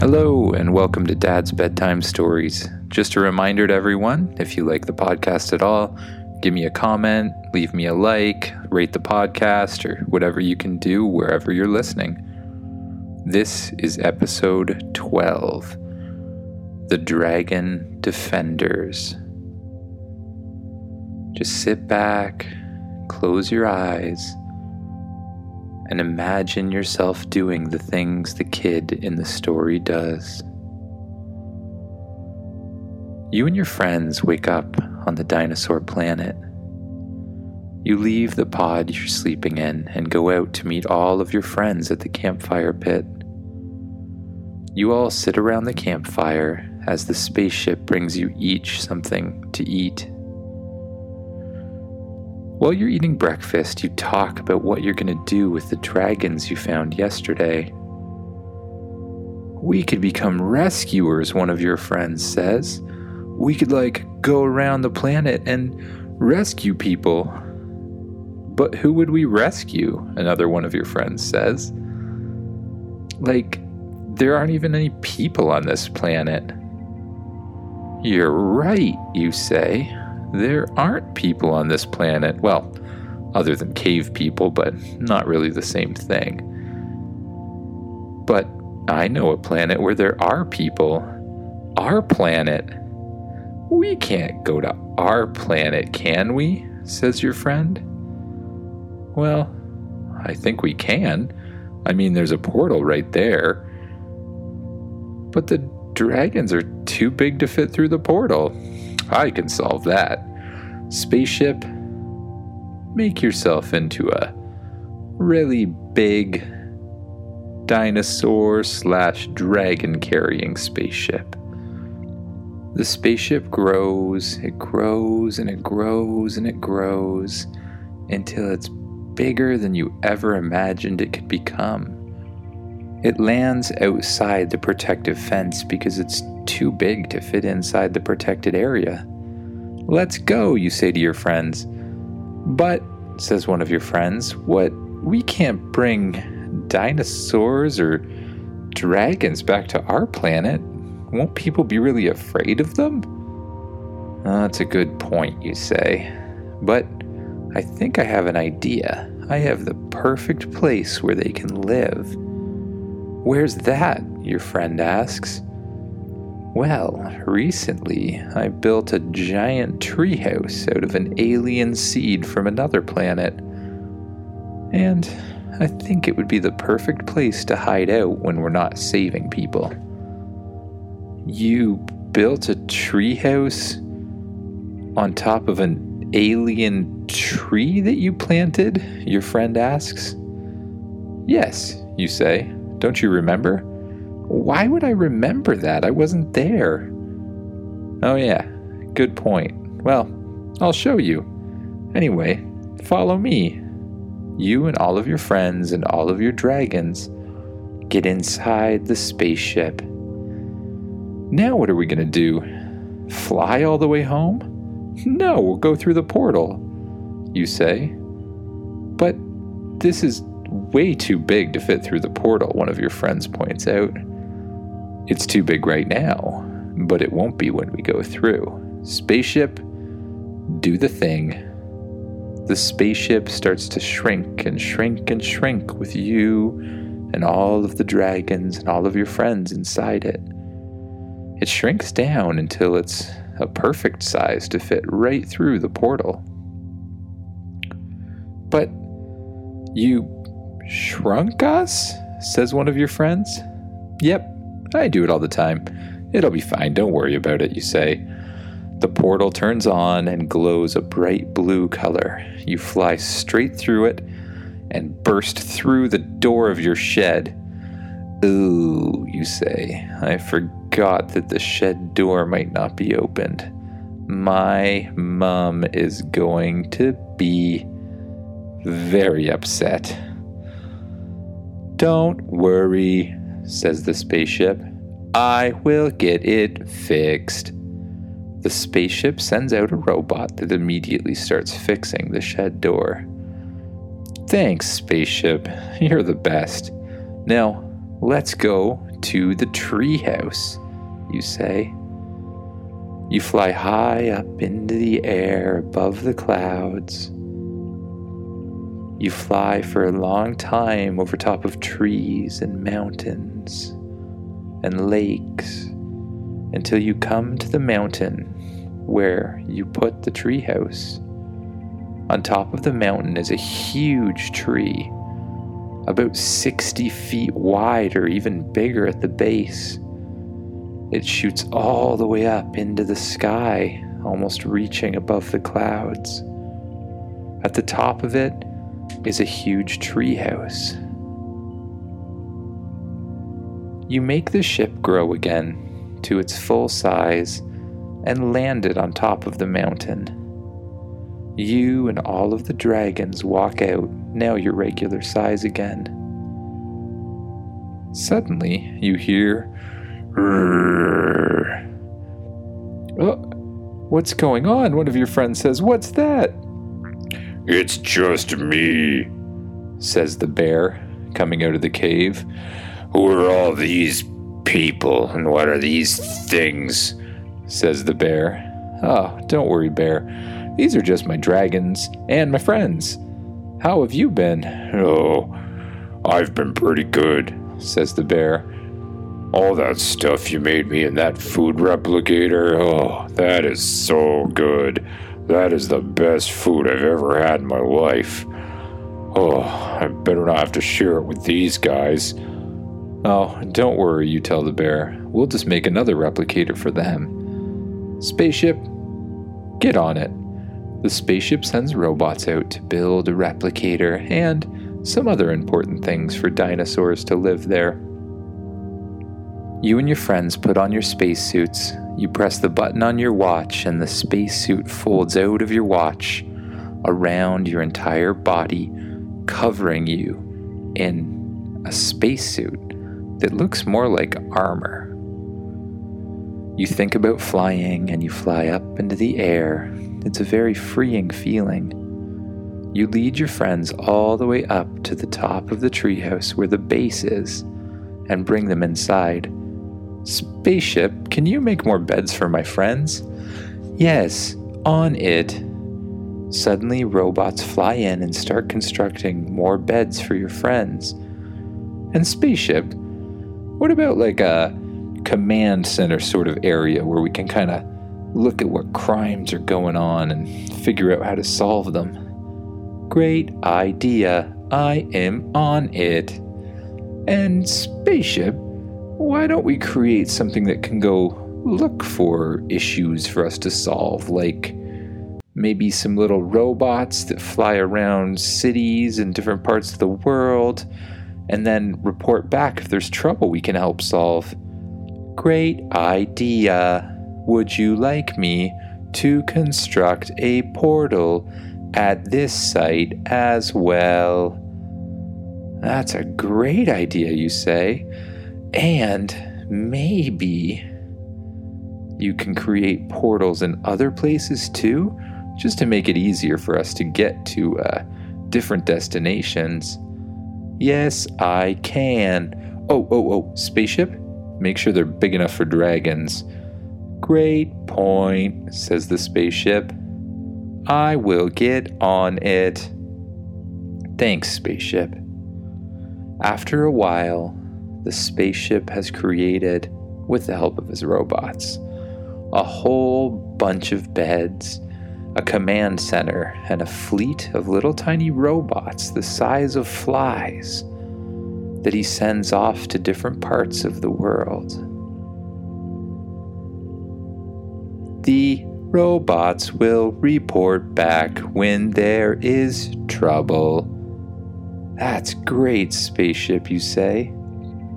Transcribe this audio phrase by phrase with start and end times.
[0.00, 2.66] Hello, and welcome to Dad's Bedtime Stories.
[2.88, 5.94] Just a reminder to everyone if you like the podcast at all,
[6.40, 10.78] give me a comment, leave me a like, rate the podcast, or whatever you can
[10.78, 12.16] do wherever you're listening.
[13.26, 15.76] This is episode 12
[16.88, 19.16] The Dragon Defenders.
[21.32, 22.46] Just sit back,
[23.10, 24.34] close your eyes
[25.90, 30.42] and imagine yourself doing the things the kid in the story does.
[33.32, 36.36] You and your friends wake up on the dinosaur planet.
[37.84, 41.42] You leave the pod you're sleeping in and go out to meet all of your
[41.42, 43.04] friends at the campfire pit.
[44.74, 50.08] You all sit around the campfire as the spaceship brings you each something to eat.
[52.60, 56.50] While you're eating breakfast, you talk about what you're going to do with the dragons
[56.50, 57.72] you found yesterday.
[59.62, 62.82] We could become rescuers, one of your friends says.
[63.38, 65.74] We could, like, go around the planet and
[66.20, 67.32] rescue people.
[68.56, 70.06] But who would we rescue?
[70.16, 71.72] Another one of your friends says.
[73.20, 73.58] Like,
[74.16, 76.44] there aren't even any people on this planet.
[78.04, 79.96] You're right, you say
[80.32, 82.40] there aren't people on this planet.
[82.40, 82.72] Well,
[83.34, 86.46] other than cave people, but not really the same thing.
[88.26, 88.48] But
[88.88, 91.04] I know a planet where there are people.
[91.76, 92.64] Our planet.
[93.70, 96.66] We can't go to our planet, can we?
[96.84, 97.80] says your friend.
[99.14, 99.54] Well,
[100.24, 101.32] I think we can.
[101.86, 103.66] I mean, there's a portal right there.
[105.32, 105.58] But the
[105.92, 108.50] dragons are too big to fit through the portal.
[109.10, 110.24] I can solve that.
[110.88, 111.64] Spaceship,
[112.94, 114.32] make yourself into a
[115.16, 116.44] really big
[117.66, 121.36] dinosaur slash dragon carrying spaceship.
[122.74, 127.46] The spaceship grows, it grows, and it grows, and it grows
[128.08, 128.68] until it's
[129.14, 131.99] bigger than you ever imagined it could become.
[133.02, 138.54] It lands outside the protective fence because it's too big to fit inside the protected
[138.54, 139.06] area.
[139.86, 141.66] Let's go, you say to your friends.
[142.46, 142.82] But,
[143.16, 144.70] says one of your friends, what?
[145.02, 147.98] We can't bring dinosaurs or
[148.74, 150.60] dragons back to our planet.
[151.10, 153.02] Won't people be really afraid of them?
[154.26, 156.12] Oh, that's a good point, you say.
[156.60, 156.86] But
[157.54, 159.10] I think I have an idea.
[159.30, 162.14] I have the perfect place where they can live.
[163.22, 164.02] Where's that?
[164.22, 165.42] Your friend asks.
[166.54, 166.92] Well,
[167.26, 173.34] recently I built a giant treehouse out of an alien seed from another planet.
[174.72, 175.08] And
[175.60, 179.30] I think it would be the perfect place to hide out when we're not saving
[179.30, 179.72] people.
[181.26, 181.76] You
[182.12, 183.76] built a treehouse
[184.96, 188.82] on top of an alien tree that you planted?
[189.06, 190.16] Your friend asks.
[191.26, 192.52] Yes, you say.
[192.80, 193.58] Don't you remember?
[194.26, 195.84] Why would I remember that?
[195.84, 196.90] I wasn't there.
[198.02, 198.46] Oh, yeah,
[198.94, 199.54] good point.
[199.82, 200.10] Well,
[200.60, 201.24] I'll show you.
[201.94, 202.44] Anyway,
[202.84, 203.60] follow me.
[204.38, 207.10] You and all of your friends and all of your dragons
[207.88, 209.82] get inside the spaceship.
[209.82, 212.40] Now, what are we going to do?
[213.10, 214.94] Fly all the way home?
[215.04, 216.58] No, we'll go through the portal,
[217.34, 217.88] you say.
[218.96, 219.16] But
[219.80, 220.22] this is
[220.72, 223.92] way too big to fit through the portal, one of your friends points out.
[225.06, 226.44] It's too big right now,
[226.76, 228.80] but it won't be when we go through.
[228.84, 229.56] Spaceship,
[230.60, 231.46] do the thing.
[232.46, 236.58] The spaceship starts to shrink and shrink and shrink with you
[237.12, 240.20] and all of the dragons and all of your friends inside it.
[241.40, 243.10] It shrinks down until it's
[243.40, 246.22] a perfect size to fit right through the portal.
[248.48, 248.68] But
[249.74, 250.19] you
[250.68, 251.94] shrunk us?
[252.20, 253.40] says one of your friends.
[254.00, 254.26] Yep,
[254.74, 255.64] I do it all the time.
[256.12, 258.04] It'll be fine, don't worry about it, you say.
[258.80, 262.24] The portal turns on and glows a bright blue color.
[262.46, 264.00] You fly straight through it
[264.70, 267.36] and burst through the door of your shed.
[268.24, 269.86] Ooh, you say.
[270.02, 273.50] I forgot that the shed door might not be opened.
[274.08, 277.66] My mum is going to be
[278.64, 279.96] very upset.
[281.80, 284.60] Don't worry, says the spaceship.
[285.14, 287.52] I will get it fixed.
[288.42, 293.06] The spaceship sends out a robot that immediately starts fixing the shed door.
[294.28, 295.48] Thanks, spaceship.
[295.80, 296.70] You're the best.
[297.24, 297.64] Now,
[298.02, 300.58] let's go to the treehouse,
[301.14, 301.72] you say.
[303.08, 307.10] You fly high up into the air above the clouds.
[309.00, 313.70] You fly for a long time over top of trees and mountains
[314.62, 315.64] and lakes
[316.52, 318.26] until you come to the mountain
[318.84, 320.98] where you put the treehouse.
[322.10, 324.86] On top of the mountain is a huge tree,
[325.86, 329.78] about 60 feet wide or even bigger at the base.
[330.92, 336.22] It shoots all the way up into the sky, almost reaching above the clouds.
[337.44, 338.44] At the top of it
[339.04, 340.74] is a huge treehouse.
[343.90, 347.38] You make the ship grow again to its full size
[348.04, 350.16] and land it on top of the mountain.
[351.36, 355.96] You and all of the dragons walk out, now your regular size again.
[357.92, 359.52] Suddenly, you hear
[363.00, 363.16] Oh,
[363.88, 364.76] what's going on?
[364.76, 366.34] One of your friends says, What's that?
[367.46, 369.08] It's just me,
[369.78, 370.80] says the bear,
[371.14, 372.24] coming out of the cave.
[372.92, 374.04] Who are all these
[374.44, 375.98] people and what are these
[376.28, 376.94] things?
[377.46, 378.46] says the bear.
[378.82, 380.06] Oh, don't worry, bear.
[380.56, 382.98] These are just my dragons and my friends.
[383.60, 384.44] How have you been?
[384.74, 385.36] Oh,
[386.04, 388.44] I've been pretty good, says the bear.
[389.32, 394.86] All that stuff you made me in that food replicator, oh, that is so good.
[395.30, 398.26] That is the best food I've ever had in my life.
[399.14, 402.14] Oh, I better not have to share it with these guys.
[403.04, 405.00] Oh, don't worry, you tell the bear.
[405.04, 408.02] We'll just make another replicator for them.
[408.02, 408.58] Spaceship,
[409.60, 410.10] get on it.
[410.82, 416.28] The spaceship sends robots out to build a replicator and some other important things for
[416.28, 417.80] dinosaurs to live there.
[419.62, 421.72] You and your friends put on your spacesuits.
[422.00, 426.24] You press the button on your watch, and the spacesuit folds out of your watch
[426.86, 428.72] around your entire body,
[429.26, 432.58] covering you in a spacesuit
[433.20, 434.86] that looks more like armor.
[436.56, 439.70] You think about flying and you fly up into the air.
[440.06, 441.70] It's a very freeing feeling.
[442.72, 446.48] You lead your friends all the way up to the top of the treehouse where
[446.48, 447.42] the base is
[448.08, 449.30] and bring them inside.
[450.04, 453.02] Spaceship, can you make more beds for my friends?
[453.76, 455.42] Yes, on it.
[456.32, 460.92] Suddenly, robots fly in and start constructing more beds for your friends.
[461.92, 462.64] And Spaceship,
[463.58, 464.56] what about like a
[465.04, 467.64] command center sort of area where we can kind of
[468.14, 472.88] look at what crimes are going on and figure out how to solve them?
[472.88, 474.34] Great idea.
[474.50, 476.12] I am on it.
[477.08, 478.34] And Spaceship,
[479.00, 481.08] why don't we create something that can go
[481.44, 484.54] look for issues for us to solve, like
[485.34, 490.66] maybe some little robots that fly around cities in different parts of the world,
[491.30, 494.34] and then report back if there's trouble we can help solve?
[495.14, 496.94] Great idea.
[497.26, 498.52] Would you like me
[498.94, 501.26] to construct a portal
[501.72, 504.38] at this site as well?
[505.62, 507.86] That's a great idea, you say.
[508.54, 510.64] And maybe
[511.98, 514.98] you can create portals in other places too,
[515.36, 517.84] just to make it easier for us to get to uh,
[518.30, 519.78] different destinations.
[520.58, 522.34] Yes, I can.
[522.68, 523.90] Oh, oh, oh, spaceship?
[524.40, 526.24] Make sure they're big enough for dragons.
[527.00, 529.72] Great point, says the spaceship.
[530.66, 532.70] I will get on it.
[533.98, 534.94] Thanks, spaceship.
[536.22, 537.39] After a while,
[537.84, 539.70] the spaceship has created,
[540.06, 541.58] with the help of his robots,
[542.32, 544.60] a whole bunch of beds,
[545.16, 550.64] a command center, and a fleet of little tiny robots the size of flies
[551.62, 554.50] that he sends off to different parts of the world.
[558.04, 563.68] The robots will report back when there is trouble.
[564.76, 567.12] That's great, spaceship, you say.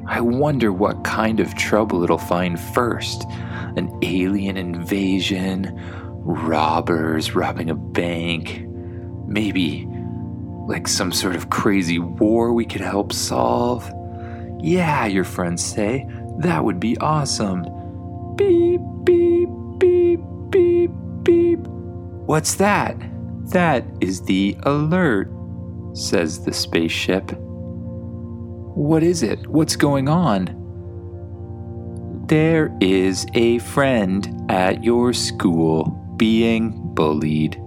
[0.07, 3.23] I wonder what kind of trouble it'll find first
[3.75, 5.79] an alien invasion,
[6.25, 8.65] robbers robbing a bank,
[9.25, 9.87] maybe
[10.67, 13.89] like some sort of crazy war we could help solve.
[14.59, 16.07] Yeah, your friends say,
[16.39, 17.63] that would be awesome.
[18.35, 20.19] Beep, beep, beep,
[20.49, 20.91] beep,
[21.23, 21.59] beep.
[22.25, 22.95] What's that?
[23.51, 25.29] That is the alert,
[25.93, 27.31] says the spaceship.
[28.75, 29.47] What is it?
[29.47, 30.59] What's going on?
[32.27, 37.61] There is a friend at your school being bullied.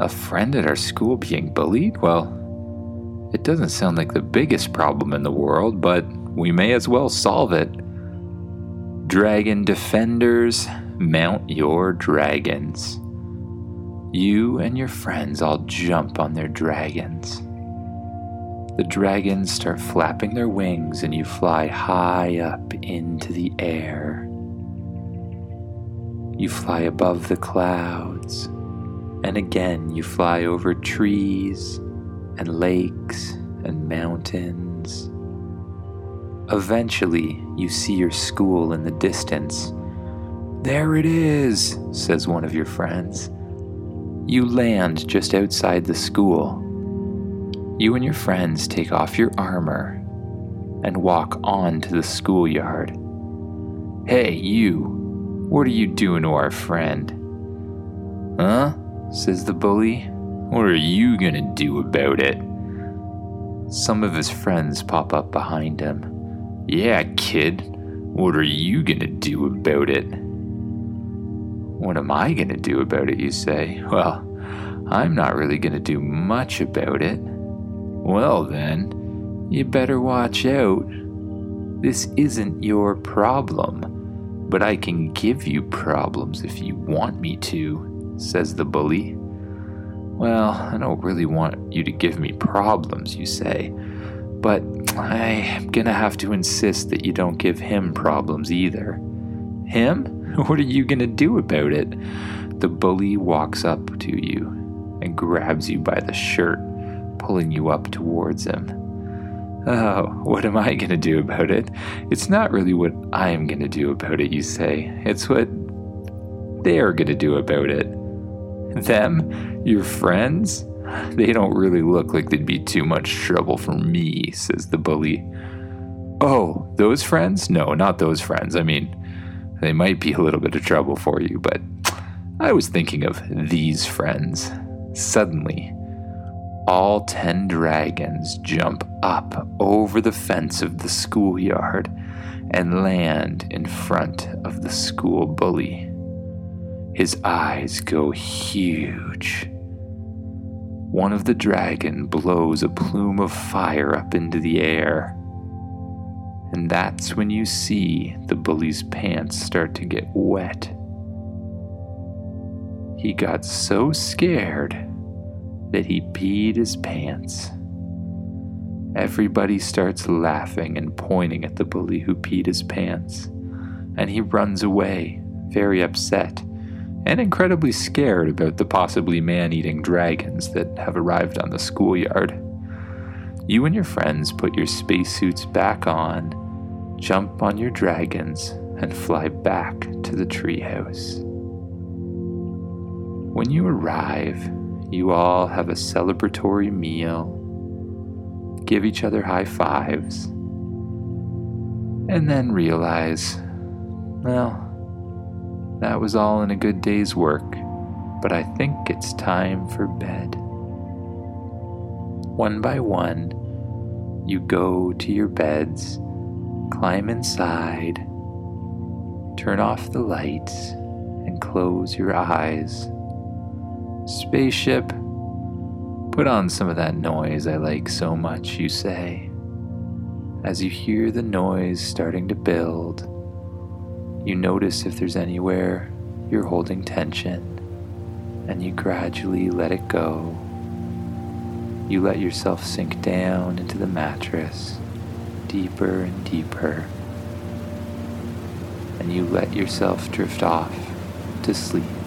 [0.00, 1.98] A friend at our school being bullied?
[1.98, 6.88] Well, it doesn't sound like the biggest problem in the world, but we may as
[6.88, 7.70] well solve it.
[9.06, 10.66] Dragon defenders,
[10.98, 12.96] mount your dragons.
[14.12, 17.42] You and your friends all jump on their dragons.
[18.76, 24.26] The dragons start flapping their wings and you fly high up into the air.
[26.38, 28.46] You fly above the clouds,
[29.24, 31.76] and again you fly over trees
[32.38, 33.32] and lakes
[33.64, 35.10] and mountains.
[36.50, 39.72] Eventually, you see your school in the distance.
[40.62, 43.30] There it is, says one of your friends.
[44.26, 46.59] You land just outside the school.
[47.80, 49.94] You and your friends take off your armor
[50.84, 52.90] and walk on to the schoolyard.
[54.06, 54.80] Hey, you,
[55.48, 57.10] what are you doing to our friend?
[58.38, 58.74] Huh?
[59.10, 60.02] says the bully.
[60.50, 62.36] What are you gonna do about it?
[63.72, 66.66] Some of his friends pop up behind him.
[66.68, 70.04] Yeah, kid, what are you gonna do about it?
[71.80, 73.82] What am I gonna do about it, you say?
[73.90, 74.16] Well,
[74.90, 77.18] I'm not really gonna do much about it.
[78.02, 80.84] Well, then, you better watch out.
[81.82, 88.14] This isn't your problem, but I can give you problems if you want me to,
[88.18, 89.14] says the bully.
[90.20, 94.62] Well, I don't really want you to give me problems, you say, but
[94.98, 99.00] I'm gonna have to insist that you don't give him problems either.
[99.66, 100.16] Him?
[100.46, 101.90] What are you gonna do about it?
[102.60, 104.46] The bully walks up to you
[105.02, 106.58] and grabs you by the shirt,
[107.20, 108.68] pulling you up towards him.
[109.66, 111.70] Oh, what am I gonna do about it?
[112.10, 114.90] It's not really what I am gonna do about it, you say.
[115.04, 115.48] It's what
[116.64, 117.86] they're gonna do about it.
[118.84, 119.62] Them?
[119.64, 120.64] Your friends?
[121.10, 125.24] They don't really look like they'd be too much trouble for me, says the bully.
[126.20, 127.48] Oh, those friends?
[127.50, 128.56] No, not those friends.
[128.56, 128.96] I mean,
[129.60, 131.60] they might be a little bit of trouble for you, but
[132.40, 134.50] I was thinking of these friends.
[134.94, 135.72] Suddenly,
[136.70, 141.90] all ten dragons jump up over the fence of the schoolyard
[142.52, 145.90] and land in front of the school bully.
[146.94, 149.50] His eyes go huge.
[150.92, 155.16] One of the dragon blows a plume of fire up into the air.
[156.52, 160.66] And that's when you see the bully's pants start to get wet.
[162.96, 164.86] He got so scared
[165.70, 167.50] that he peed his pants.
[168.96, 173.26] Everybody starts laughing and pointing at the bully who peed his pants,
[173.96, 176.42] and he runs away, very upset
[177.06, 182.32] and incredibly scared about the possibly man eating dragons that have arrived on the schoolyard.
[183.46, 189.28] You and your friends put your spacesuits back on, jump on your dragons, and fly
[189.28, 191.24] back to the treehouse.
[193.32, 194.50] When you arrive,
[194.90, 197.36] you all have a celebratory meal,
[198.64, 200.24] give each other high fives,
[202.08, 203.36] and then realize,
[204.22, 204.66] well,
[205.80, 207.50] that was all in a good day's work,
[208.20, 210.34] but I think it's time for bed.
[212.36, 213.32] One by one,
[214.26, 215.98] you go to your beds,
[216.72, 217.96] climb inside,
[219.38, 222.88] turn off the lights, and close your eyes.
[224.10, 224.88] Spaceship,
[226.10, 229.30] put on some of that noise I like so much, you say.
[230.42, 233.02] As you hear the noise starting to build,
[234.26, 235.92] you notice if there's anywhere
[236.28, 237.58] you're holding tension,
[238.48, 240.36] and you gradually let it go.
[241.88, 244.76] You let yourself sink down into the mattress,
[245.46, 246.84] deeper and deeper,
[248.98, 250.74] and you let yourself drift off
[251.44, 251.99] to sleep.